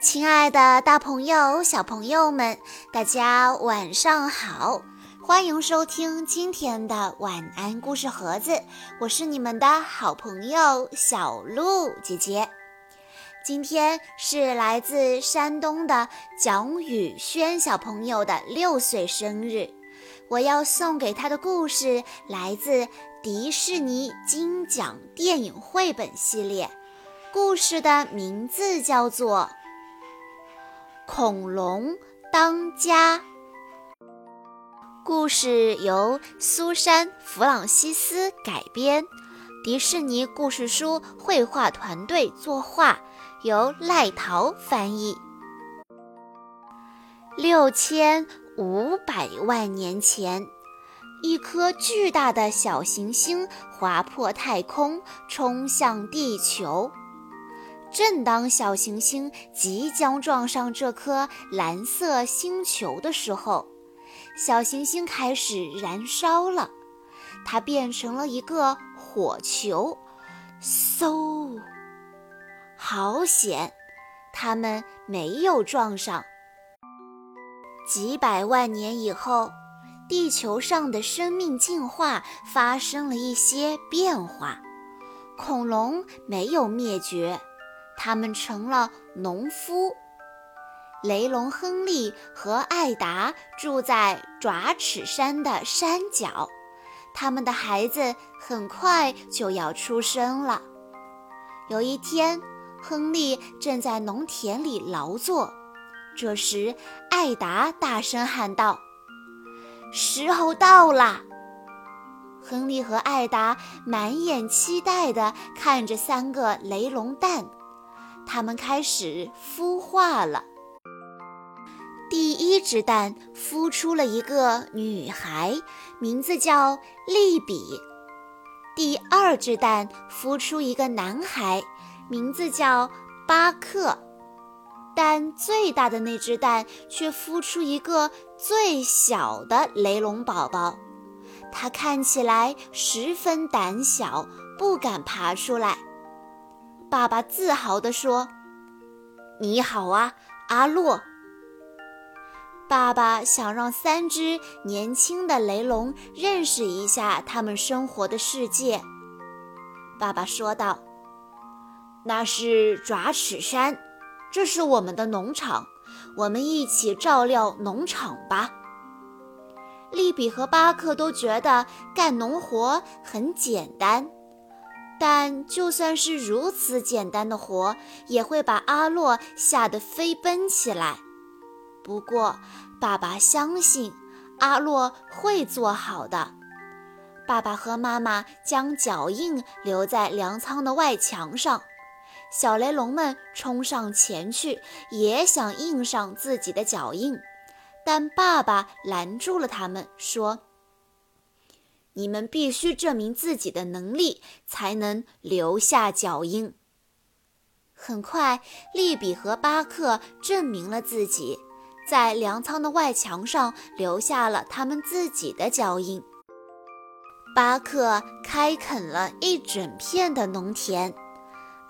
[0.00, 2.58] 亲爱的，大朋友、小朋友们，
[2.92, 4.82] 大家晚上好！
[5.22, 8.60] 欢迎收听今天的晚安故事盒子，
[9.00, 12.48] 我是你们的好朋友小鹿姐姐。
[13.44, 19.70] 今天是来自山东的蒋宇轩小朋友的六岁生日，
[20.28, 22.88] 我要送给他的故事来自
[23.22, 26.68] 迪士尼金奖电影绘本系列，
[27.32, 29.48] 故事的名字叫做。
[31.14, 31.98] 恐龙
[32.32, 33.20] 当家，
[35.04, 39.04] 故事由苏珊·弗朗西斯改编，
[39.62, 42.98] 迪士尼故事书绘画团队作画，
[43.42, 45.14] 由赖桃翻译。
[47.36, 50.46] 六千五百万年前，
[51.22, 56.90] 一颗巨大的小行星划破太空，冲向地球。
[57.92, 63.66] 正当小行星即将撞上这颗蓝色星球的时候，
[64.36, 66.70] 小行星开始燃烧了，
[67.44, 69.98] 它变成了一个火球。
[70.62, 71.60] 嗖！
[72.76, 73.72] 好险，
[74.32, 76.24] 它们没有撞上。
[77.86, 79.50] 几百万年以后，
[80.08, 84.60] 地球上的生命进化发生了一些变化，
[85.36, 87.40] 恐龙没有灭绝。
[87.96, 89.94] 他们成了农夫。
[91.02, 96.48] 雷龙亨利和艾达住在爪齿山的山脚，
[97.12, 100.62] 他们的孩子很快就要出生了。
[101.68, 102.40] 有一天，
[102.80, 105.52] 亨利正在农田里劳作，
[106.16, 106.76] 这时
[107.10, 108.78] 艾达大声喊道
[109.92, 111.20] ：“时候到了！”
[112.44, 117.44] 亨利和艾达满眼期待地看着三个雷龙蛋。
[118.26, 120.44] 它们开始孵化了。
[122.10, 125.54] 第一只蛋孵出了一个女孩，
[125.98, 127.80] 名字叫利比；
[128.76, 131.62] 第二只蛋孵出一个男孩，
[132.10, 132.90] 名字叫
[133.26, 133.98] 巴克。
[134.94, 140.76] 但最大的那只蛋却孵出一个最小的雷龙宝宝，
[141.50, 144.26] 它看起来十分胆小，
[144.58, 145.78] 不敢爬出来。
[146.92, 148.28] 爸爸自豪地说
[149.40, 150.12] ：“你好啊，
[150.50, 151.00] 阿洛。”
[152.68, 158.82] 爸爸想让三只年轻的雷龙认识一下他们生活的世界。
[159.98, 160.80] 爸爸说道
[162.04, 163.78] ：“那是爪齿山，
[164.30, 165.64] 这是我们的农场，
[166.18, 168.50] 我们一起照料农场吧。”
[169.90, 171.64] 利比和巴克都觉得
[171.94, 174.10] 干农活很简单。
[175.04, 177.74] 但就算是如此简单的活，
[178.06, 180.96] 也会把阿洛吓得飞奔起来。
[181.82, 182.38] 不过，
[182.80, 183.92] 爸爸相信
[184.38, 186.34] 阿洛会做好的。
[187.26, 191.60] 爸爸和妈妈将脚印留在粮仓的外墙上，
[192.30, 194.60] 小雷龙们冲上前去，
[194.92, 197.18] 也想印上自己的脚印，
[197.84, 200.38] 但爸爸拦住了他们，说。
[201.94, 206.54] 你们必须证明自己的能力，才能留下脚印。
[207.74, 208.40] 很快，
[208.72, 211.38] 利比和巴克证明了自己，
[211.88, 216.02] 在粮仓的外墙上留下了他们自己的脚印。
[217.34, 220.94] 巴克开垦了一整片的农田，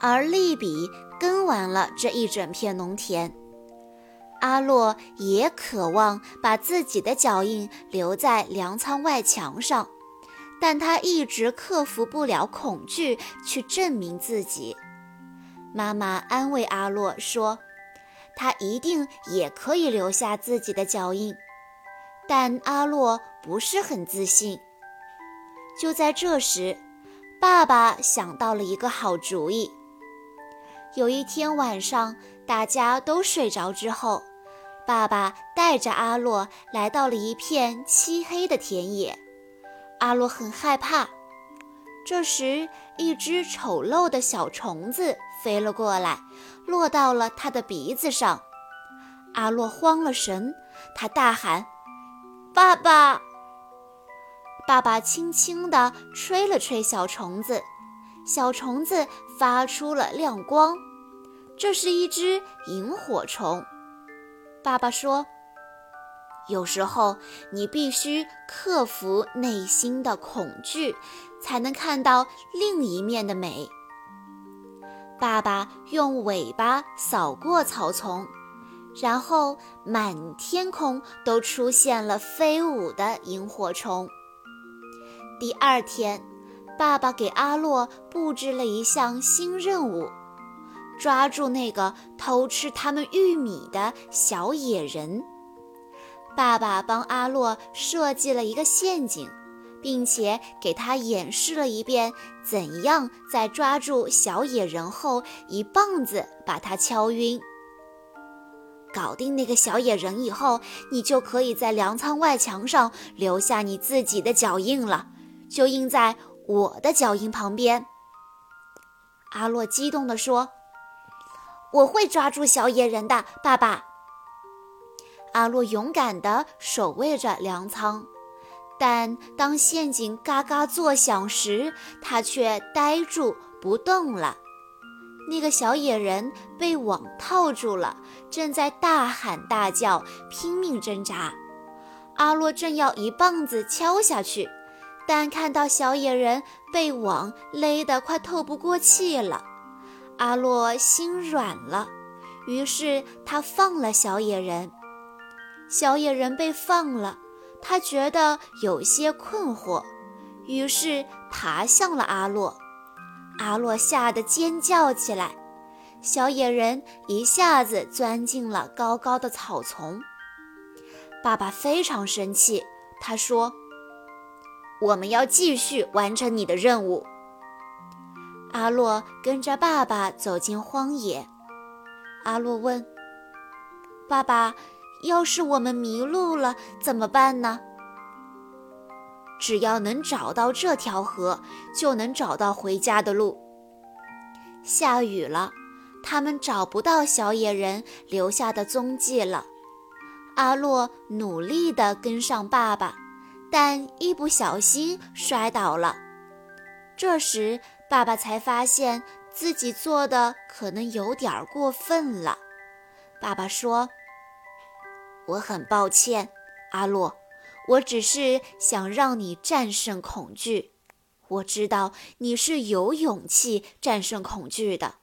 [0.01, 3.35] 而利比耕完了这一整片农田。
[4.41, 9.89] 阿洛也渴望把自己的脚印留在粮仓外墙上。
[10.63, 14.77] 但他一直克服不了恐惧，去证明自己。
[15.75, 17.59] 妈妈安慰阿洛说
[18.37, 21.35] ：“他一定也可以留下自己的脚印。”
[22.29, 24.61] 但阿洛不是很自信。
[25.81, 26.79] 就在这时，
[27.41, 29.69] 爸爸想到了一个好主意。
[30.95, 32.15] 有一天晚上，
[32.47, 34.23] 大家都睡着之后，
[34.87, 39.19] 爸爸带着阿洛来到了一片漆黑的田野。
[40.03, 41.09] 阿洛很害怕。
[42.05, 42.69] 这时，
[42.99, 46.19] 一只丑陋的小虫子飞了过来，
[46.67, 48.43] 落到了他的鼻子上。
[49.35, 50.53] 阿洛慌了神，
[50.97, 51.65] 他大喊
[52.53, 53.23] ：“爸爸！”
[54.67, 57.63] 爸爸轻轻地吹了吹小虫子，
[58.27, 59.07] 小虫子
[59.39, 60.77] 发出了亮光。
[61.57, 63.65] 这是一只萤火虫。
[64.65, 65.25] 爸爸说。
[66.49, 67.17] 有时候，
[67.53, 70.95] 你必须克服内心的恐惧，
[71.41, 73.69] 才能看到另一面的美。
[75.21, 78.27] 爸爸用尾巴扫过草丛，
[79.01, 84.09] 然后满天空都出现了飞舞的萤火虫。
[85.39, 86.21] 第二天，
[86.77, 90.09] 爸爸给阿洛布置了一项新任务：
[90.99, 95.23] 抓住那个偷吃他们玉米的小野人。
[96.37, 99.31] 爸爸帮阿洛设计了一个陷阱。
[99.83, 102.13] 并且给他演示了一遍，
[102.45, 107.41] 怎样在抓住小野人后一棒子把他敲晕。
[108.95, 110.61] 搞定那个小野人以后，
[110.93, 115.09] 你就可以在粮仓外墙上留下你自己的脚印了，
[115.51, 116.15] 就印在
[116.47, 117.85] 我的脚印旁边。
[119.33, 120.51] 阿洛激动地说
[121.73, 123.83] ：“我会抓住小野人的，爸爸。”
[125.33, 128.07] 阿洛勇敢地守卫着粮仓。
[128.79, 134.37] 但当陷阱嘎嘎作响时，他却呆住不动了。
[135.31, 137.97] 那个小野人被网套住了，
[138.29, 141.33] 正在大喊大叫，拼命挣扎。
[142.17, 144.49] 阿洛正要一棒子敲下去，
[145.07, 146.43] 但看到小野人
[146.73, 149.45] 被网勒得快透不过气了，
[150.19, 151.87] 阿洛心软了，
[152.49, 154.73] 于是他放了小野人。
[155.73, 157.19] 小野人被放了。
[157.63, 159.83] 他觉得有些困惑，
[160.47, 162.59] 于是爬向了阿洛。
[163.39, 165.31] 阿洛吓得尖叫起来，
[166.03, 170.03] 小野人一下子钻进了高高的草丛。
[171.23, 172.65] 爸爸非常生气，
[173.01, 173.53] 他说
[174.83, 177.07] ：“我们要继续完成你的任务。”
[178.53, 181.27] 阿洛跟着爸爸走进荒野。
[182.25, 182.85] 阿洛问
[184.11, 184.55] ：“爸爸？”
[185.03, 187.61] 要是我们迷路了怎么办呢？
[189.41, 191.43] 只要能找到这条河，
[191.77, 193.37] 就能找到回家的路。
[194.63, 195.51] 下雨了，
[196.05, 199.45] 他们找不到小野人留下的踪迹了。
[200.37, 202.95] 阿洛努力地跟上爸爸，
[203.51, 205.97] 但一不小心摔倒了。
[206.97, 207.59] 这时，
[207.91, 209.03] 爸爸才发现
[209.33, 212.39] 自己做的可能有点过分了。
[213.21, 213.89] 爸爸说。
[215.27, 216.31] 我很抱歉，
[216.73, 217.17] 阿洛，
[217.69, 220.73] 我只是想让你战胜恐惧。
[221.29, 224.97] 我知道你是有勇气战胜恐惧的。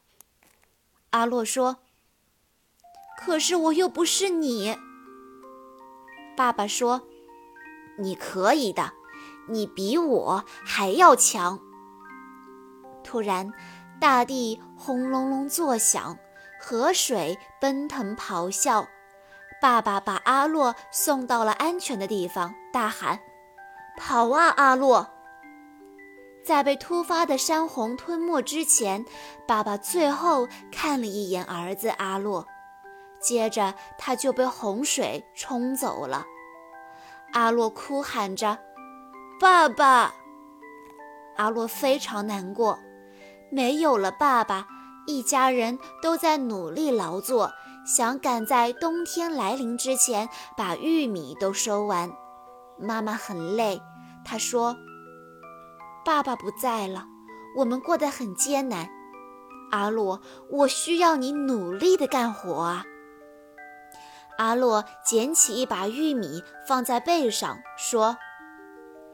[1.12, 1.78] 阿洛说
[3.18, 4.78] ：“可是我又不是你。”
[6.38, 7.08] 爸爸说
[7.98, 8.94] ：“你可以的，
[9.48, 11.60] 你比我还要强。”
[13.04, 13.52] 突然，
[14.00, 16.20] 大地轰隆隆作响，
[16.62, 18.88] 河水奔腾咆哮。
[19.62, 23.20] 爸爸把阿洛送到了安全的地方，大喊
[23.98, 25.10] ：“跑啊，阿洛！”
[26.46, 29.06] 在被突发的山洪吞没之前，
[29.46, 32.48] 爸爸最后看了一眼儿子阿洛，
[33.20, 36.26] 接着他就被洪水冲走了。
[37.34, 38.58] 阿洛哭喊着
[39.40, 40.14] ：“爸爸！”
[41.36, 42.80] 阿洛非常难过，
[43.52, 44.66] 没有了爸爸，
[45.06, 47.52] 一家人都在努力劳作。
[47.90, 52.12] 想赶在冬天来临之前把玉米都收完，
[52.78, 53.82] 妈妈很累。
[54.24, 54.78] 她说
[56.06, 57.08] ：“爸爸不在了，
[57.58, 58.88] 我们过得很艰难。
[59.72, 60.22] 阿洛，
[60.52, 62.86] 我需要你努力的干活啊。”
[64.38, 68.16] 阿洛捡起一把玉米放在背上，说：“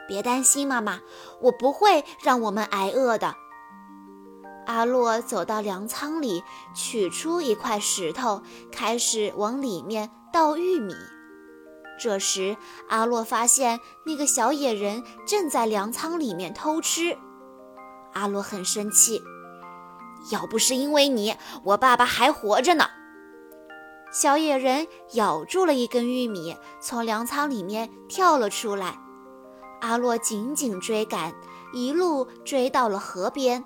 [0.06, 1.00] 别担心，妈妈，
[1.40, 3.36] 我不会让我们挨饿的。”
[4.66, 6.44] 阿洛走到粮仓里，
[6.74, 8.42] 取出一块石头，
[8.72, 10.94] 开始往里面倒玉米。
[12.00, 12.58] 这时，
[12.90, 17.18] 阿洛发现那个小野人正在粮仓里面偷吃。
[18.14, 19.22] 阿洛很生气，
[20.32, 22.86] 要不是因为你，我爸爸还活着呢。
[24.12, 28.98] 小野人咬住了一根玉米，从粮仓里面跳了出来。
[29.82, 31.34] 阿洛紧紧追赶，
[31.74, 33.64] 一路追到了河边。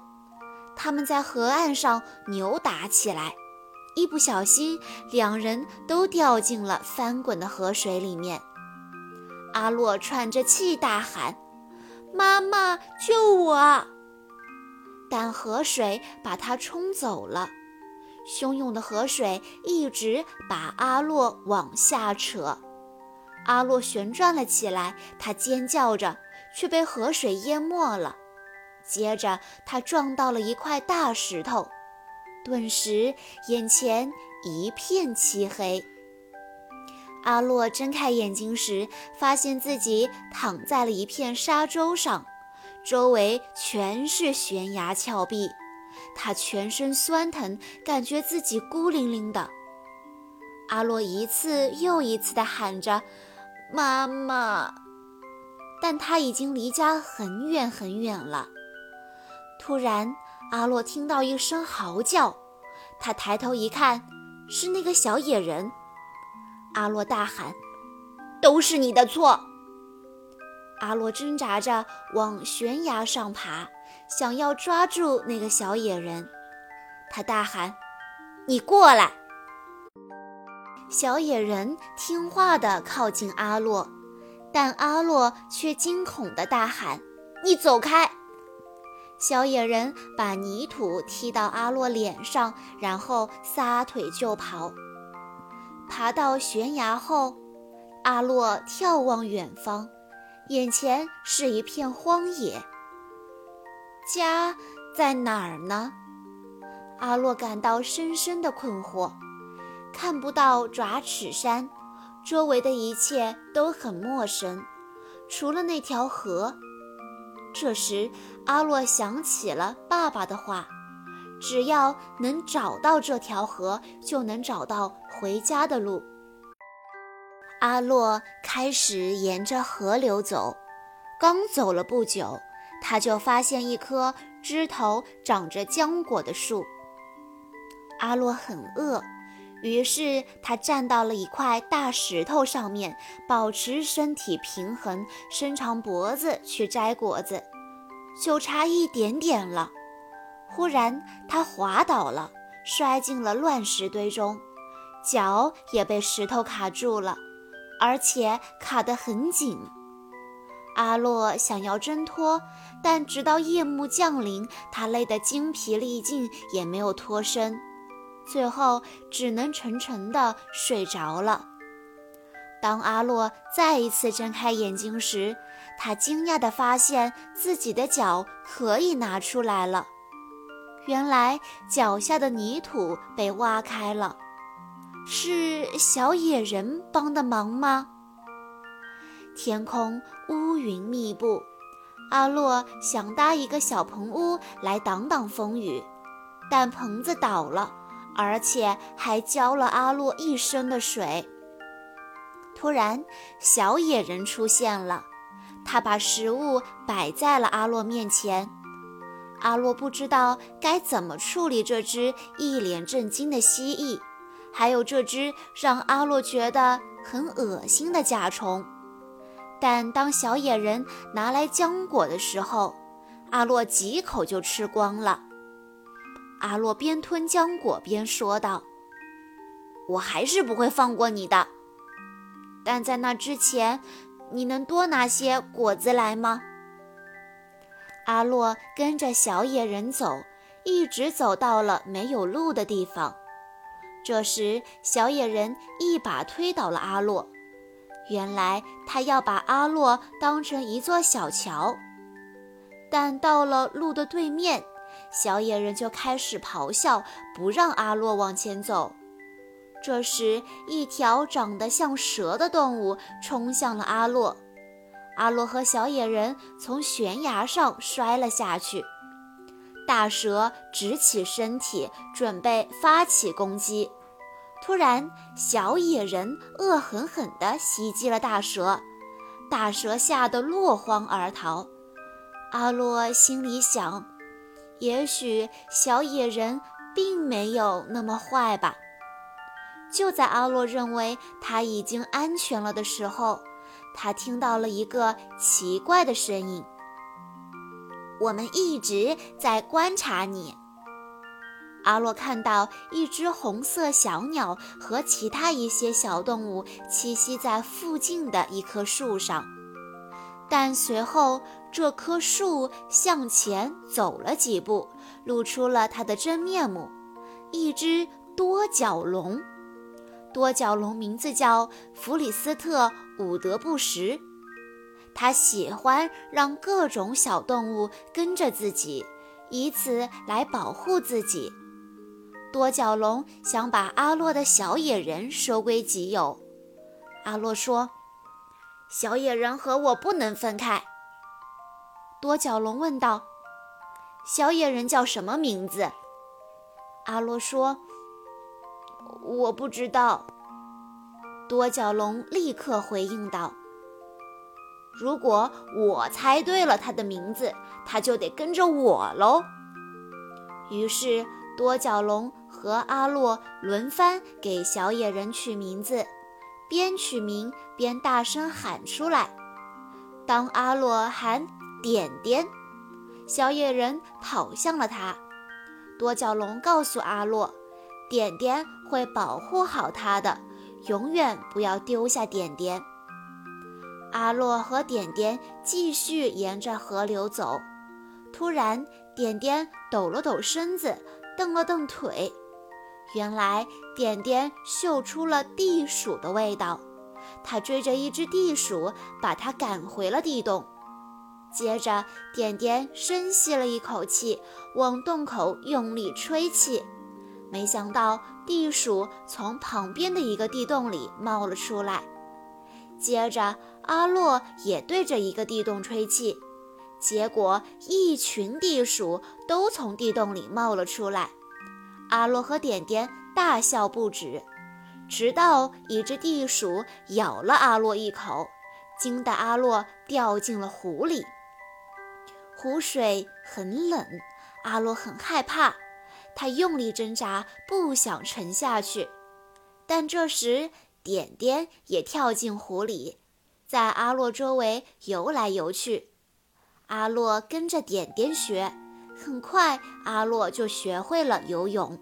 [0.81, 3.35] 他们在河岸上扭打起来，
[3.95, 4.79] 一不小心，
[5.11, 8.41] 两人都掉进了翻滚的河水里面。
[9.53, 11.35] 阿洛喘着气大喊
[12.15, 13.85] ：“妈妈，救我！”
[15.11, 17.49] 但河水把他冲走了。
[18.25, 22.57] 汹涌的河水一直把阿洛往下扯，
[23.45, 26.15] 阿洛旋转了起来，他尖叫着，
[26.55, 28.15] 却被河水淹没了。
[28.89, 31.69] 接着，他撞到了一块大石头，
[32.43, 33.13] 顿时
[33.47, 34.11] 眼前
[34.43, 35.85] 一片漆黑。
[37.23, 42.25] 阿洛睁开眼睛时，发现自己躺在了一片沙洲上，
[42.83, 45.49] 周围全是悬崖峭壁，
[46.15, 49.49] 他全身酸疼，感觉自己孤零零的。
[50.69, 53.01] 阿洛一次又一次地喊着
[53.73, 54.73] ：“妈妈！”
[55.81, 58.47] 但他已经离家很远很远了。
[59.69, 60.15] 突然，
[60.49, 62.35] 阿洛听到一声嚎叫，
[62.99, 64.03] 他抬头一看，
[64.49, 65.71] 是那个小野人。
[66.73, 67.53] 阿洛大喊
[68.41, 69.39] ：“都是你的错！”
[70.81, 71.85] 阿洛挣扎着
[72.15, 73.67] 往悬崖上爬，
[74.09, 76.27] 想要抓住那个小野人。
[77.11, 77.75] 他大喊
[78.49, 79.11] ：“你过来！”
[80.89, 83.87] 小野人听话地靠近阿洛，
[84.51, 86.99] 但阿洛却惊恐地大喊
[87.45, 88.09] ：“你走开！”
[89.19, 94.71] 小野人把泥土踢到阿洛脸上，然后撒腿就跑。
[95.89, 97.35] 爬到悬崖后，
[98.05, 99.89] 阿洛眺望远方，
[100.47, 102.63] 眼前是一片荒野。
[104.13, 104.55] 家
[104.95, 105.91] 在哪儿呢？
[106.99, 109.11] 阿洛感到深深的困惑。
[109.91, 111.69] 看不到爪齿山，
[112.25, 114.63] 周围的一切都很陌生，
[115.27, 116.55] 除了那条河。
[117.59, 118.09] 这时，
[118.45, 120.65] 阿洛想起了爸爸的话：
[121.41, 126.01] 只要能找到这条河，就能找到回家的路。
[127.59, 130.55] 阿洛开始沿着河流走，
[131.19, 132.39] 刚走了不久，
[132.81, 136.63] 他就发现一棵枝头长着浆果的树。
[137.99, 139.03] 阿洛很饿。
[139.61, 142.95] 于是他站到了一块大石头上面，
[143.27, 147.43] 保持身体平衡，伸长脖子去摘果子，
[148.23, 149.69] 就差一点点了。
[150.47, 152.31] 忽然他滑倒了，
[152.63, 154.39] 摔进了乱石堆中，
[155.03, 157.15] 脚也被石头卡住了，
[157.79, 159.59] 而且卡得很紧。
[160.75, 162.41] 阿洛想要挣脱，
[162.81, 167.59] 但直到夜幕降临，他累得精疲力尽，也没有脱身。
[168.31, 171.45] 最后只能沉沉地睡着了。
[172.61, 175.35] 当阿洛再一次睁开眼睛时，
[175.77, 179.87] 他惊讶地发现自己的脚可以拿出来了。
[180.85, 184.17] 原来脚下的泥土被挖开了，
[185.07, 187.87] 是小野人帮的忙吗？
[189.37, 191.41] 天空乌云密布，
[192.11, 195.81] 阿洛想搭一个小棚屋来挡挡风雨，
[196.51, 197.71] 但棚子倒了。
[198.21, 201.25] 而且还浇了阿洛一身的水。
[202.53, 203.05] 突然，
[203.39, 205.05] 小野人出现了，
[205.63, 208.49] 他把食物摆在了阿洛面前。
[209.39, 214.01] 阿洛不知道该怎么处理这只一脸震惊的蜥蜴，
[214.51, 218.65] 还有这只让阿洛觉得很恶心的甲虫。
[219.61, 222.75] 但当小野人拿来浆果的时候，
[223.31, 225.21] 阿洛几口就吃光了。
[226.39, 228.63] 阿洛边吞浆果边说道
[229.89, 231.47] ：“我还是不会放过你的，
[232.63, 233.81] 但在那之前，
[234.31, 236.41] 你能多拿些果子来吗？”
[238.07, 240.23] 阿洛跟着小野人走，
[240.63, 243.13] 一直走到了没有路的地方。
[244.03, 247.29] 这时，小野人一把推倒了阿洛。
[248.09, 251.75] 原来他要把阿洛当成一座小桥，
[252.89, 254.63] 但到了路的对面。
[255.11, 257.03] 小野人就开始咆哮，
[257.35, 258.93] 不让阿洛往前走。
[259.83, 264.35] 这时，一条长得像蛇的动物冲向了阿洛，
[265.17, 268.83] 阿洛和小野人从悬崖上摔了下去。
[269.87, 273.89] 大蛇直起身体，准备发起攻击。
[274.61, 278.81] 突然，小野人恶狠狠地袭击了大蛇，
[279.49, 281.65] 大蛇吓得落荒而逃。
[282.51, 284.05] 阿洛心里想。
[284.79, 286.61] 也许小野人
[286.95, 288.75] 并没有那么坏吧。
[289.91, 293.39] 就在阿洛认为他已经安全了的时候，
[293.95, 296.63] 他听到了一个奇怪的声音
[298.21, 300.55] ：“我们一直在观察你。”
[301.85, 309.43] 阿洛看到一只红色小鸟和其他一些小动物栖息在附近的一棵树上，
[310.49, 311.41] 但随后。
[311.71, 314.89] 这棵树向前走了几步，
[315.23, 316.89] 露出了它的真面目——
[317.51, 319.39] 一只多角龙。
[320.33, 322.87] 多角龙名字叫弗里斯特·
[323.19, 324.19] 伍德布什，
[325.15, 329.05] 他喜欢让各种小动物跟着自己，
[329.49, 331.51] 以此来保护自己。
[332.53, 336.39] 多角龙想把阿洛的小野人收归己有。
[337.25, 337.89] 阿洛说
[338.89, 340.83] ：“小野人和我不能分开。”
[342.21, 343.23] 多角龙问道
[344.25, 345.89] ：“小野人叫什么名字？”
[347.07, 347.77] 阿洛说
[349.23, 350.25] ：“我不知道。”
[351.47, 353.53] 多角龙立刻回应道
[354.99, 357.53] ：“如果我猜对了他的名字，
[357.85, 359.41] 他就得跟着我喽。”
[360.69, 361.25] 于是
[361.57, 366.05] 多角龙和阿洛轮番给小野人取名字，
[366.69, 369.35] 边取名边大声喊出来。
[370.27, 371.47] 当阿洛喊
[371.81, 372.47] “点点”，
[373.27, 375.15] 小野人跑向了他。
[375.97, 377.53] 多角龙告诉阿洛
[378.09, 380.39] ：“点点会保护好他的，
[380.87, 382.81] 永远不要丢下点点。”
[384.11, 387.59] 阿洛和点点继续沿着河流走。
[388.33, 390.97] 突然，点点抖了抖身子，
[391.37, 392.31] 蹬了蹬腿。
[393.13, 396.79] 原来，点点嗅出了地鼠的味道。
[397.43, 400.65] 他追着一只地鼠，把它赶回了地洞。
[401.51, 404.39] 接着，点点深吸了一口气，
[404.75, 406.83] 往洞口用力吹气。
[407.51, 412.03] 没想到，地鼠从旁边的一个地洞里冒了出来。
[412.99, 416.37] 接着，阿洛也对着一个地洞吹气，
[416.99, 421.29] 结果一群地鼠都从地洞里冒了出来。
[422.11, 424.43] 阿洛和点点大笑不止。
[425.09, 428.47] 直到一只地鼠咬了阿洛一口，
[428.99, 431.25] 惊得阿洛掉进了湖里。
[432.61, 434.05] 湖水很冷，
[434.65, 435.77] 阿洛很害怕，
[436.35, 439.07] 他用力挣扎，不想沉下去。
[439.87, 440.69] 但这时，
[441.01, 443.17] 点点也跳进湖里，
[443.65, 446.09] 在阿洛周围游来游去。
[446.87, 448.73] 阿洛跟着点点学，
[449.15, 451.97] 很快阿洛就学会了游泳。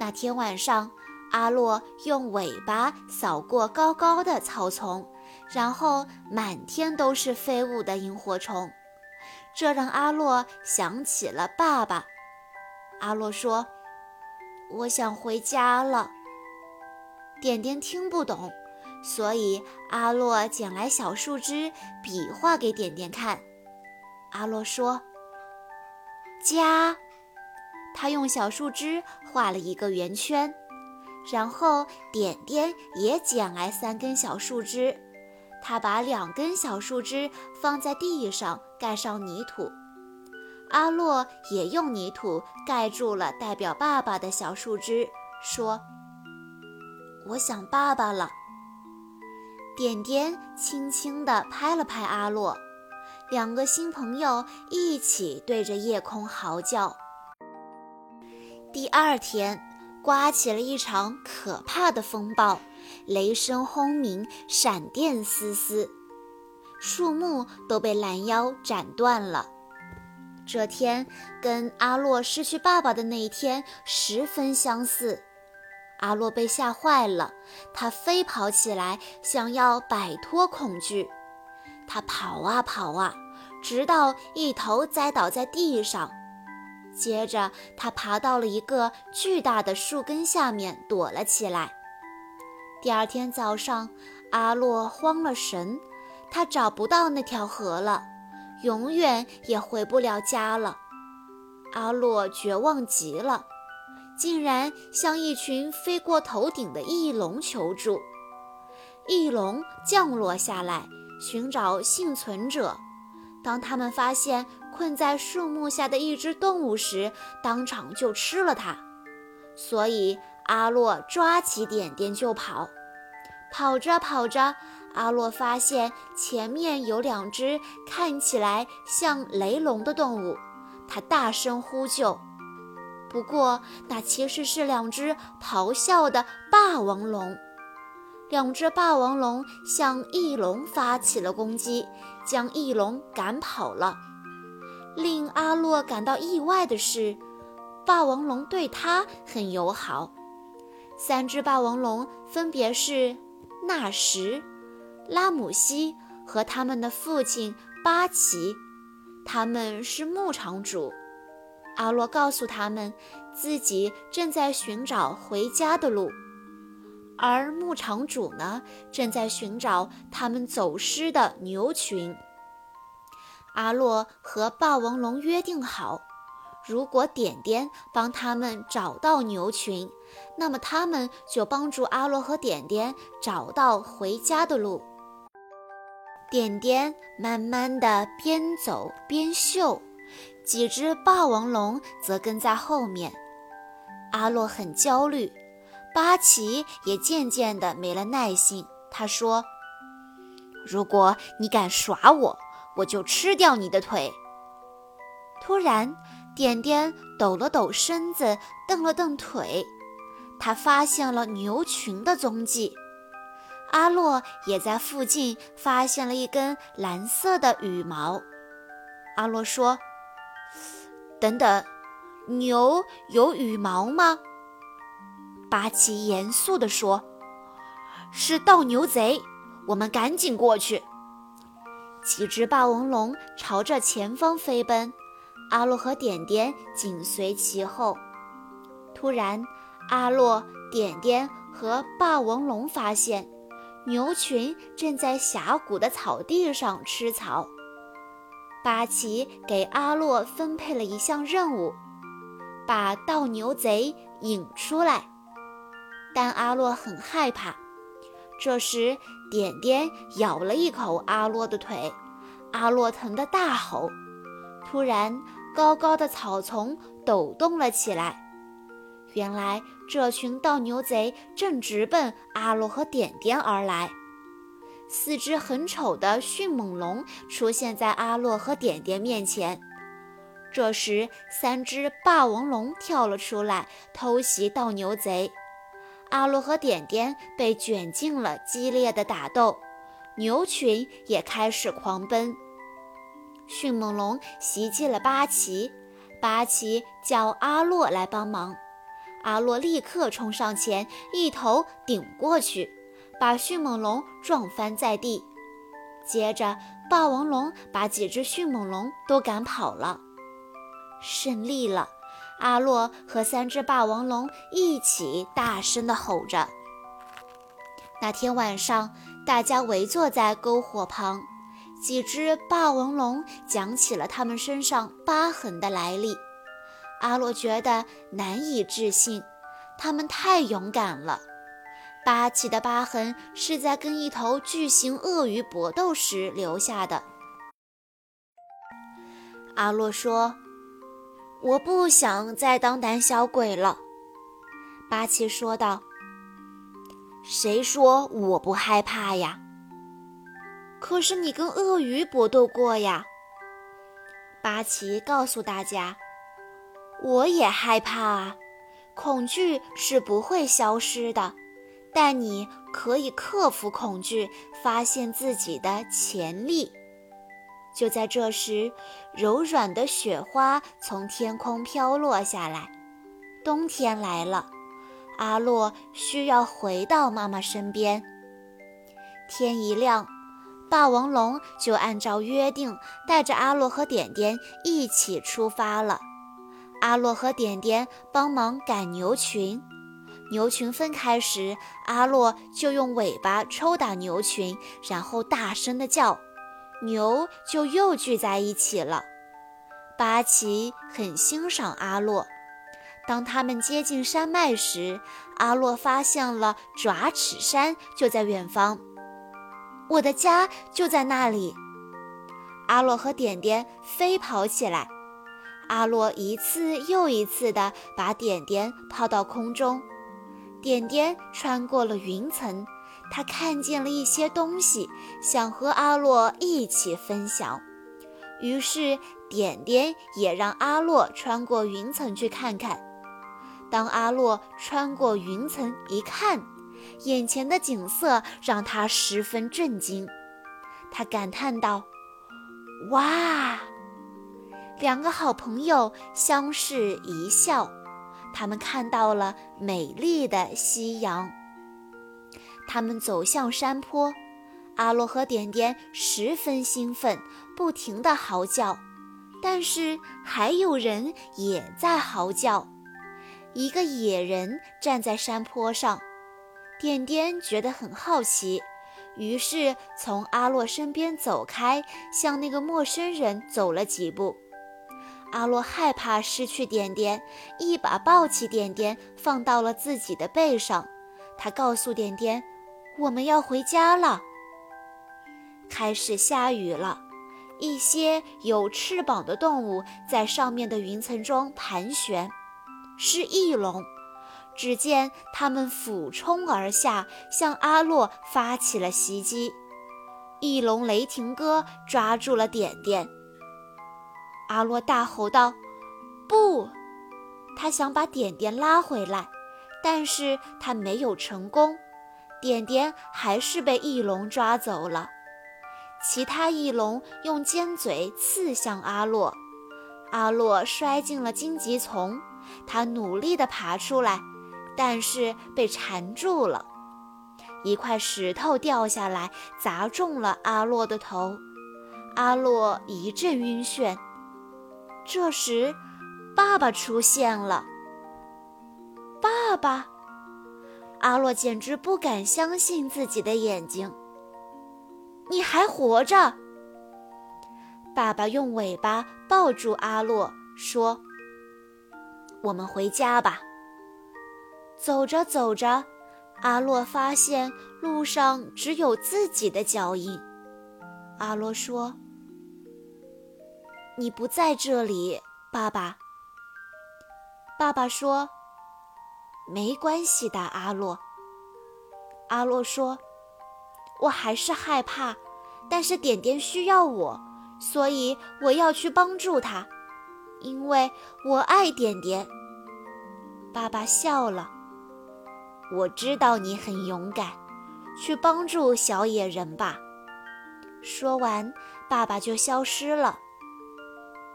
[0.00, 0.90] 那天晚上。
[1.30, 5.06] 阿洛用尾巴扫过高高的草丛，
[5.50, 8.72] 然后满天都是飞舞的萤火虫，
[9.58, 12.06] 这让阿洛想起了爸爸。
[13.00, 13.66] 阿洛说
[14.70, 16.08] ：“我想回家了。”
[17.42, 18.52] 点点听不懂，
[19.02, 21.72] 所以阿洛捡来小树枝，
[22.04, 23.40] 比划给点点看。
[24.30, 25.02] 阿洛说
[26.40, 26.96] ：“家。”
[27.96, 30.54] 他用小树枝画了一个圆圈。
[31.32, 34.96] 然后点点也捡来三根小树枝，
[35.60, 37.28] 他把两根小树枝
[37.60, 39.70] 放在地上，盖上泥土。
[40.70, 45.08] 阿洛也用泥土盖住了代表爸爸的小树枝，
[45.42, 45.80] 说
[47.28, 48.30] ：“我想爸爸了。”
[49.76, 52.56] 点点轻轻地拍了拍阿洛，
[53.30, 56.96] 两个新朋友一起对着夜空嚎叫。
[58.72, 59.64] 第二天。
[60.00, 62.60] 刮起了一场可怕的风暴，
[63.04, 65.90] 雷声轰鸣，闪电嘶嘶，
[66.78, 69.46] 树木都被拦腰斩断了。
[70.46, 71.06] 这天
[71.42, 75.22] 跟阿洛失去爸爸的那一天十分相似。
[76.00, 77.32] 阿洛被吓坏了，
[77.74, 81.08] 他飞跑起来，想要摆脱恐惧。
[81.86, 83.12] 他跑啊跑啊，
[83.62, 86.10] 直到一头栽倒在地上。
[86.94, 91.72] 接着，他爬到了一个巨大的树根下面躲了起来。
[92.80, 93.90] 第二天早上，
[94.30, 95.78] 阿洛慌了神，
[96.30, 98.02] 他找不到那条河了，
[98.62, 100.76] 永远也回不了家了。
[101.74, 103.44] 阿洛绝望极了，
[104.18, 108.00] 竟然向一群飞过头顶的翼龙求助。
[109.06, 110.86] 翼龙降落下来，
[111.20, 112.76] 寻找幸存者。
[113.42, 114.44] 当他们发现
[114.76, 117.12] 困在树木下的一只动物时，
[117.42, 118.76] 当场就吃了它。
[119.54, 122.68] 所以阿洛抓起点点就跑。
[123.50, 124.54] 跑着跑着，
[124.98, 130.36] 阿洛发现前面有两只看起来像雷龙的动物，
[130.88, 132.18] 他大声呼救。
[133.08, 137.36] 不过那其实是两只咆哮的霸王龙。
[138.28, 141.86] 两只霸王龙向翼龙发起了攻击，
[142.26, 143.96] 将翼龙赶跑了。
[144.96, 147.16] 令阿洛感到意外的是，
[147.86, 150.12] 霸王龙对他很友好。
[150.98, 153.16] 三只霸王龙分别是
[153.66, 154.42] 纳什、
[155.08, 158.54] 拉姆西和他们的父亲巴奇，
[159.24, 160.92] 他们是牧场主。
[161.76, 162.92] 阿洛告诉他们，
[163.32, 166.10] 自己正在寻找回家的路。
[167.16, 172.14] 而牧场主呢，正在寻找他们走失的牛群。
[173.54, 176.02] 阿洛和霸王龙约定好，
[176.66, 179.90] 如果点点帮他们找到牛群，
[180.36, 184.82] 那么他们就帮助阿洛和点点找到回家的路。
[186.30, 189.80] 点点慢慢的边走边嗅，
[190.44, 193.10] 几只霸王龙则跟在后面。
[194.12, 195.32] 阿洛很焦虑，
[195.94, 198.66] 巴奇也渐渐的没了耐性。
[198.90, 199.42] 他说
[200.68, 202.38] ：“如果你敢耍我，
[202.76, 204.12] 我就吃掉你的腿。”
[205.40, 205.96] 突然，
[206.36, 208.36] 点点抖了抖身子，
[208.68, 209.64] 蹬了蹬腿，
[210.38, 212.74] 他发现了牛群的踪迹。
[213.70, 218.22] 阿洛也在附近发现了一根蓝色的羽毛。
[219.16, 219.78] 阿洛说
[221.20, 221.64] ：“等等，
[222.28, 224.18] 牛有羽毛吗？”
[225.50, 227.02] 巴奇严肃地说
[228.12, 229.20] ：“是盗牛贼，
[229.66, 230.82] 我们赶紧过去。”
[232.04, 234.92] 几只霸王龙朝着前方飞奔，
[235.50, 237.98] 阿洛和点点紧随其后。
[238.94, 239.44] 突然，
[239.90, 243.28] 阿洛、点点和霸王龙发现。
[243.88, 247.48] 牛群正在峡谷的草地上吃草。
[248.62, 251.72] 巴奇给阿洛分配了一项任务，
[252.66, 255.08] 把盗牛贼引出来。
[256.14, 257.56] 但阿洛很害怕。
[258.38, 258.98] 这时，
[259.30, 261.90] 点点咬了一口阿洛的腿，
[262.52, 263.88] 阿洛疼得大吼。
[264.66, 265.18] 突然，
[265.56, 268.27] 高高的草丛抖动了起来。
[269.18, 273.90] 原来这群盗牛贼正直奔阿洛和点点而来。
[274.88, 279.60] 四只很丑的迅猛龙出现在阿洛和点点面前。
[280.52, 285.30] 这时，三只霸王龙跳了出来，偷袭盗牛贼。
[286.10, 289.58] 阿洛和点点被卷进了激烈的打斗，
[290.16, 292.34] 牛群也开始狂奔。
[293.46, 295.70] 迅猛龙袭击了巴奇，
[296.22, 298.56] 巴奇叫阿洛来帮忙。
[299.28, 302.70] 阿洛立刻冲上前，一头顶过去，
[303.20, 305.22] 把迅猛龙撞翻在地。
[306.06, 306.56] 接着，
[306.88, 310.00] 霸王龙把几只迅猛龙都赶跑了。
[311.02, 311.90] 胜利了！
[312.38, 316.48] 阿洛和三只霸王龙一起大声地吼着。
[318.00, 318.94] 那天晚上，
[319.26, 321.20] 大家围坐在篝火旁，
[321.82, 326.16] 几只霸王龙讲起了他们身上疤痕的来历。
[327.00, 329.22] 阿洛觉得难以置信，
[329.78, 331.20] 他们太勇敢了。
[332.04, 337.02] 巴奇的疤痕是在跟一头巨型鳄鱼搏斗时留下的。
[339.56, 340.34] 阿洛说
[341.42, 343.76] ：“我不想再当胆小鬼了。”
[344.88, 345.82] 巴奇说道
[347.22, 349.38] ：“谁说我不害怕呀？
[350.80, 353.04] 可是你跟鳄鱼搏斗过呀。”
[354.42, 355.96] 巴奇告诉大家。
[357.02, 358.36] 我也害怕啊，
[358.94, 361.34] 恐惧是不会消失的，
[361.94, 364.28] 但你可以克服恐惧，
[364.62, 366.72] 发现自己的潜力。
[367.74, 368.72] 就在这时，
[369.14, 372.68] 柔软的雪花从天空飘落下来，
[373.44, 374.46] 冬天来了，
[375.18, 378.02] 阿洛需要回到妈妈身边。
[379.28, 380.08] 天一亮，
[380.68, 386.00] 霸王龙就按照约定带着阿洛和点点一起出发了。
[386.80, 389.62] 阿洛和点点帮忙赶牛群，
[390.30, 394.56] 牛群分开时，阿洛就用尾巴抽打牛群，
[394.88, 396.18] 然后大声地叫，
[396.84, 399.02] 牛就又聚在一起了。
[399.98, 402.26] 巴奇很欣赏阿洛。
[403.08, 405.00] 当他们接近山脉时，
[405.38, 408.78] 阿洛发现了爪齿山就在远方，
[409.88, 411.54] 我的家就在那里。
[412.68, 414.88] 阿洛和点点飞跑起来。
[415.68, 419.80] 阿洛一次又一次地把点点抛到空中，
[420.60, 422.66] 点点穿过了云层，
[423.10, 424.88] 他看见了一些东西，
[425.22, 427.60] 想和阿洛一起分享。
[428.40, 432.80] 于是，点点也让阿洛穿过云层去看看。
[433.70, 436.42] 当阿洛穿过云层一看，
[437.04, 440.08] 眼前的景色让他十分震惊，
[440.90, 441.84] 他感叹道
[442.90, 443.58] ：“哇！”
[444.80, 447.68] 两个好朋友相视一笑，
[448.32, 451.28] 他们看到了美丽的夕阳。
[452.68, 454.14] 他们走向山坡，
[454.76, 457.18] 阿洛和点点十分兴奋，
[457.56, 458.78] 不停地嚎叫。
[459.42, 462.68] 但是还有人也在嚎叫。
[463.54, 465.98] 一个野人站在山坡上，
[466.78, 468.62] 点点觉得很好奇，
[469.16, 474.36] 于是从阿洛身边走开，向那个陌生人走了几步。
[475.32, 477.22] 阿洛害怕失去点点，
[477.58, 480.86] 一把抱起点点，放到了自己的背上。
[481.36, 482.42] 他告诉点点
[482.98, 484.20] ：“我们要回家了。”
[485.70, 487.02] 开始下雨了，
[487.60, 492.30] 一些有翅膀的动物在上面的云层中盘旋，
[492.96, 493.84] 是翼龙。
[494.56, 499.52] 只见它们俯冲而下，向阿洛发起了袭击。
[500.40, 503.08] 翼龙雷霆哥抓住了点点。
[504.48, 505.54] 阿洛大吼道
[506.28, 506.68] ：“不！”
[507.56, 509.28] 他想把点点拉回来，
[509.82, 511.76] 但是他没有成功。
[512.40, 515.08] 点点还是被翼龙抓走了。
[516.00, 519.34] 其他翼龙用尖嘴刺向阿洛，
[520.12, 522.20] 阿洛摔进了荆棘丛。
[522.66, 524.20] 他努力地爬出来，
[524.76, 526.64] 但是被缠住了。
[527.64, 529.30] 一块石头掉下来，
[529.60, 531.36] 砸中了阿洛的头。
[532.14, 533.98] 阿洛一阵晕眩。
[535.10, 535.74] 这时，
[536.36, 537.64] 爸爸出现了。
[539.22, 539.86] 爸爸，
[541.00, 543.90] 阿洛简直不敢相信自己的眼睛。
[545.30, 546.34] 你还活着！
[547.94, 551.00] 爸爸用尾巴抱住阿洛，说
[552.44, 553.40] ：“我们回家吧。”
[554.76, 555.82] 走着走着，
[556.42, 560.20] 阿洛发现路上只有自己的脚印。
[561.18, 561.94] 阿洛说
[563.98, 565.20] ：“你不在这里，
[565.52, 565.96] 爸爸。”
[567.58, 568.30] 爸爸说
[569.52, 570.96] ：“没关系的，阿洛。”
[572.30, 572.96] 阿洛说。
[574.00, 575.16] 我还是害怕，
[575.68, 577.20] 但是点点需要我，
[577.60, 579.66] 所以我要去帮助他，
[580.40, 580.88] 因为
[581.28, 582.24] 我爱点点。
[583.52, 584.48] 爸爸笑了，
[585.76, 587.32] 我知道你很勇敢，
[588.00, 589.76] 去帮助小野人吧。
[590.80, 591.52] 说完，
[591.90, 593.18] 爸爸就消失了。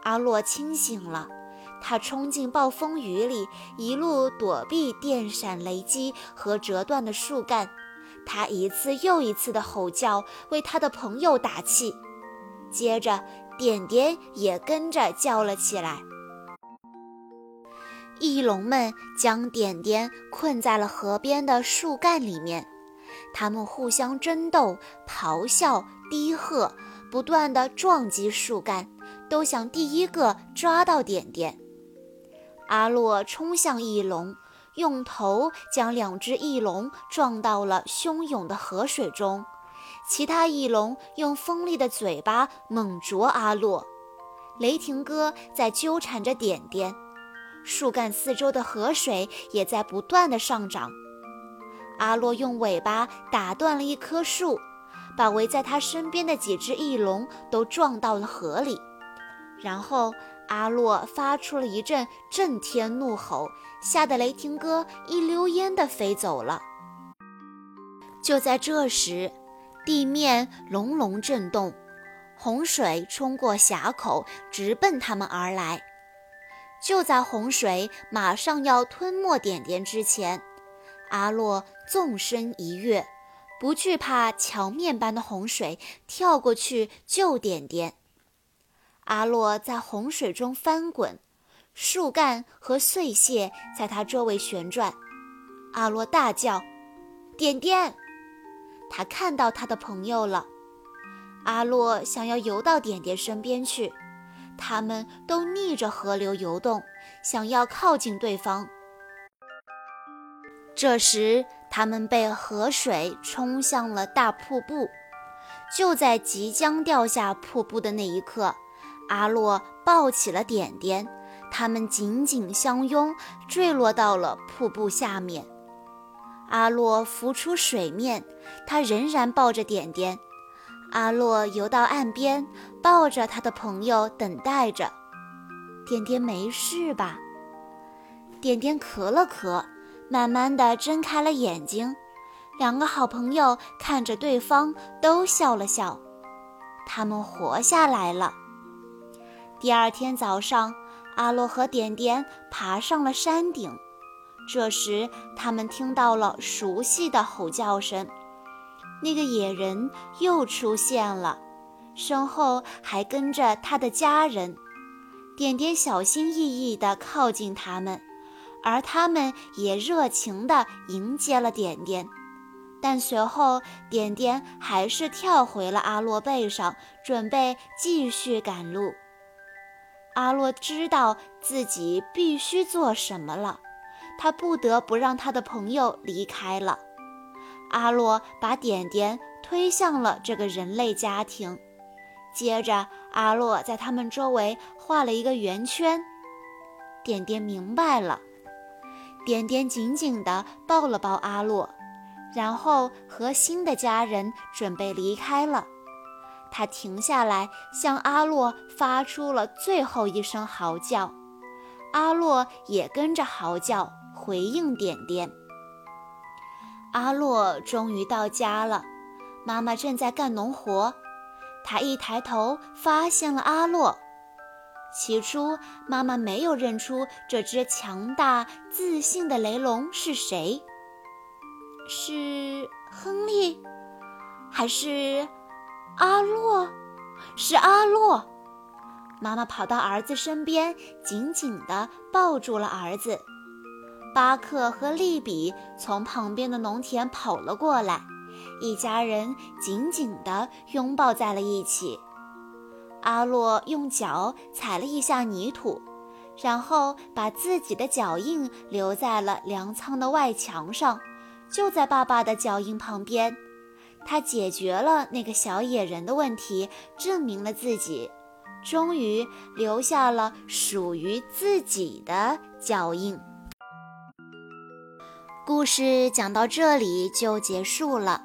[0.04, 1.28] 阿洛清醒了，
[1.82, 7.68] 他冲进暴风雨里，一路躲避电闪雷击和折断的树干。
[8.26, 11.94] 他一次又一次的吼叫，为他的朋友打气。
[12.70, 13.22] 接着，
[13.58, 15.98] 点点也跟着叫了起来。
[18.20, 22.66] 翼龙们将点点困在了河边的树干里面，
[23.34, 26.72] 他们互相争斗、咆哮、低喝，
[27.10, 28.88] 不断的撞击树干，
[29.28, 31.58] 都想第一个抓到点点。
[32.68, 34.36] 阿洛冲向翼龙。
[34.76, 39.44] 用头将两只翼龙撞到了汹涌的河水中，
[40.08, 43.86] 其他翼龙用锋利的嘴巴猛啄阿洛。
[44.58, 46.92] 雷霆哥在纠缠着点点，
[47.64, 50.90] 树干四周的河水也在不断的上涨。
[52.00, 54.58] 阿洛用尾巴打断了一棵树，
[55.16, 58.76] 把围在他身边的几只翼龙都撞到了河里，
[59.64, 60.14] 然后。
[60.48, 63.48] 阿洛发出了一阵震天怒吼，
[63.80, 66.60] 吓得雷霆哥一溜烟地飞走了。
[68.22, 69.32] 就在这时，
[69.86, 71.72] 地面隆隆震动，
[72.36, 75.82] 洪水冲过峡口，直奔他们而来。
[76.82, 80.42] 就在洪水马上要吞没点点之前，
[81.08, 83.06] 阿洛纵身一跃，
[83.58, 87.94] 不惧怕桥面般的洪水，跳过去救点点。
[89.04, 91.18] 阿洛在洪水中翻滚，
[91.74, 94.92] 树干和碎屑在他周围旋转。
[95.74, 96.62] 阿洛大叫
[97.36, 97.94] ：“点点！”
[98.88, 100.46] 他看到他的朋友了。
[101.44, 103.92] 阿洛想要游到点点身边去，
[104.56, 106.82] 他们都逆着河流游动，
[107.22, 108.66] 想要靠近对方。
[110.74, 114.88] 这时，他们被河水冲向了大瀑布。
[115.76, 118.54] 就在即将掉下瀑布的那一刻。
[119.08, 121.06] 阿洛抱起了点点，
[121.50, 123.14] 他们紧紧相拥，
[123.48, 125.46] 坠落到了瀑布下面。
[126.50, 128.24] 阿洛浮出水面，
[128.66, 130.18] 他仍然抱着点点。
[130.92, 132.46] 阿洛游到岸边，
[132.82, 134.92] 抱着他的朋友，等待着。
[135.86, 137.18] 点点没事吧？
[138.40, 139.64] 点点咳了咳，
[140.08, 141.94] 慢慢的睁开了眼睛。
[142.58, 145.98] 两个好朋友看着对方，都笑了笑。
[146.86, 148.32] 他们活下来了。
[149.64, 150.74] 第二天早上，
[151.16, 153.74] 阿洛和点点爬上了山顶。
[154.46, 158.06] 这时，他们听到了熟悉的吼叫声，
[159.02, 161.38] 那个野人又出现了，
[161.94, 164.54] 身后还跟着他的家人。
[165.34, 168.02] 点点小心翼翼地靠近他们，
[168.62, 172.06] 而他们也热情地迎接了点点。
[172.82, 178.92] 但随后，点点还是跳回了阿洛背上，准备继续赶路。
[180.14, 183.60] 阿洛知道自己必须做什么了，
[184.18, 186.78] 他不得不让他的朋友离开了。
[187.70, 191.58] 阿洛把点点推向了这个人类家庭，
[192.32, 196.00] 接着阿洛在他们周围画了一个圆圈。
[197.02, 198.20] 点点明白了，
[199.26, 201.68] 点点紧紧地抱了抱阿洛，
[202.34, 205.66] 然后和新的家人准备离开了。
[206.56, 211.12] 他停下来，向阿洛发出了最后一声嚎叫，
[211.92, 215.32] 阿洛也跟着嚎叫回应点点。
[216.92, 218.84] 阿洛终于到家了，
[219.44, 220.94] 妈妈正在干农活，
[221.64, 223.98] 他一抬头发现了阿洛。
[224.96, 230.62] 起初，妈妈没有认出这只强大自信的雷龙是谁，
[231.88, 233.60] 是亨利，
[234.52, 235.26] 还是？
[235.96, 236.68] 阿洛，
[237.36, 238.24] 是阿洛。
[239.20, 243.18] 妈妈跑到儿子身边，紧紧地抱住了儿子。
[244.14, 248.02] 巴克和利比从旁边的农田跑了过来，
[248.60, 251.98] 一家人紧紧地拥抱在了一起。
[253.02, 255.80] 阿洛用脚踩了一下泥土，
[256.42, 260.98] 然后把自己的脚印留在了粮仓的外墙上，
[261.50, 263.36] 就在爸爸的脚印旁边。
[264.04, 268.10] 他解决了那个小野人的问题，证明了自己，
[268.64, 273.18] 终于留下了属于自己的脚印。
[275.46, 278.22] 故事讲到这里就结束了。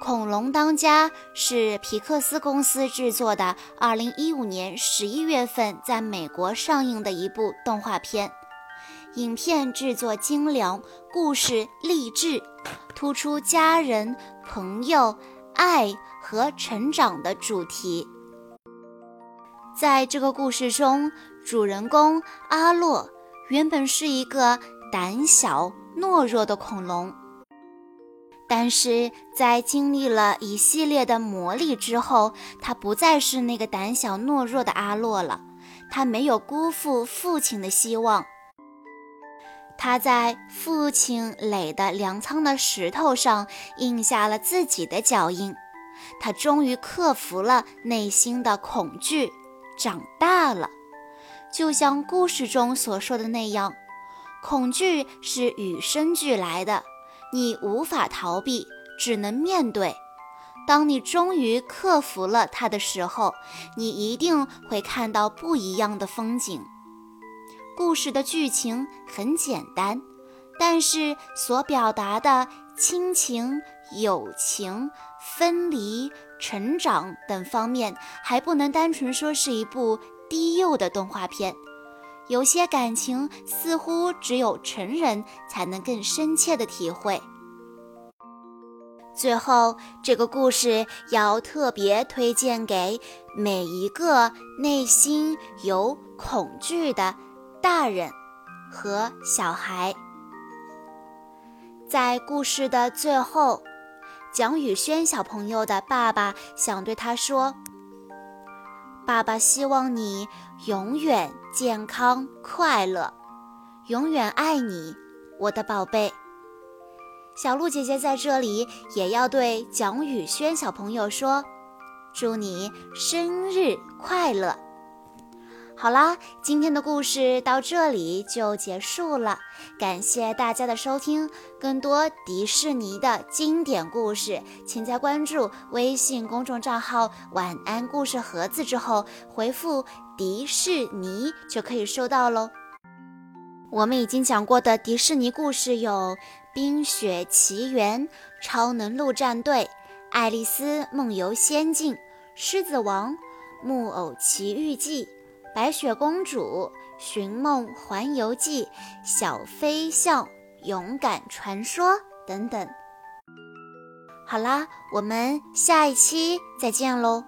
[0.04, 8.30] 《恐龙当家》是皮克斯公司制作的，2015年11月份在美国上映的一部动画片。
[9.16, 12.42] 影片制作精良，故事励志，
[12.96, 15.16] 突出家人、朋友、
[15.54, 18.08] 爱和成长的主题。
[19.78, 21.12] 在这个故事中，
[21.44, 23.08] 主人公阿洛
[23.50, 24.58] 原本是一个
[24.90, 27.14] 胆小懦弱的恐龙，
[28.48, 35.40] 但是在经历了一系列的磨砺之后，他不再是那个胆小懦弱的阿洛了。
[35.92, 38.24] 他没有辜负父亲的希望。
[39.84, 45.54] 他在父亲垒的粮仓的石头上印下了自己的脚印。
[46.18, 49.30] 他终于克服了内心的恐惧，
[49.78, 50.70] 长大了。
[51.52, 53.74] 就像故事中所说的那样，
[54.42, 56.82] 恐惧是与生俱来的，
[57.30, 58.66] 你无法逃避，
[58.98, 59.94] 只能面对。
[60.66, 63.34] 当你终于克服了它的时候，
[63.76, 66.64] 你一定会看到不一样的风景。
[67.76, 70.00] 故事的剧情很简单，
[70.58, 73.60] 但是所表达的亲情、
[74.00, 81.54] 友情、分离、成长等方面，还不能单纯说是一部低幼的动画片。
[82.28, 87.20] 有些感情似乎只有成人才能更深切的体会。
[89.14, 93.00] 最后，这个故事要特别推荐给
[93.36, 97.14] 每一个内心有恐惧的。
[97.64, 98.10] 大人
[98.70, 99.94] 和小孩，
[101.88, 103.62] 在故事的最后，
[104.34, 107.54] 蒋宇轩小朋友的爸爸想对他说
[109.06, 110.28] ：“爸爸希望你
[110.66, 113.14] 永远健康快乐，
[113.86, 114.94] 永远爱你，
[115.40, 116.12] 我的宝贝。”
[117.34, 121.42] 小鹿姐姐在这里也要对蒋宇轩小朋友说
[122.12, 124.54] ：“祝你生日快乐！”
[125.76, 129.38] 好啦，今天的故事到这里就结束了，
[129.78, 131.28] 感谢大家的收听。
[131.60, 139.84] 更多迪士尼的经典故事，请在关注微信公众账号“晚安故事盒子”之后回复
[140.16, 142.48] “迪士尼”就可以收到喽。
[143.70, 145.90] 我们已经讲过的迪士尼故事有
[146.54, 148.00] 《冰雪奇缘》
[148.40, 149.56] 《超能陆战队》
[150.12, 151.94] 《爱丽丝梦游仙境》
[152.36, 153.12] 《狮子王》
[153.64, 155.04] 《木偶奇遇记》。
[155.54, 158.68] 白雪公主、寻梦环游记、
[159.04, 160.28] 小飞象、
[160.64, 161.92] 勇敢传说
[162.26, 162.68] 等等。
[164.26, 167.22] 好啦，我们下一期再见喽。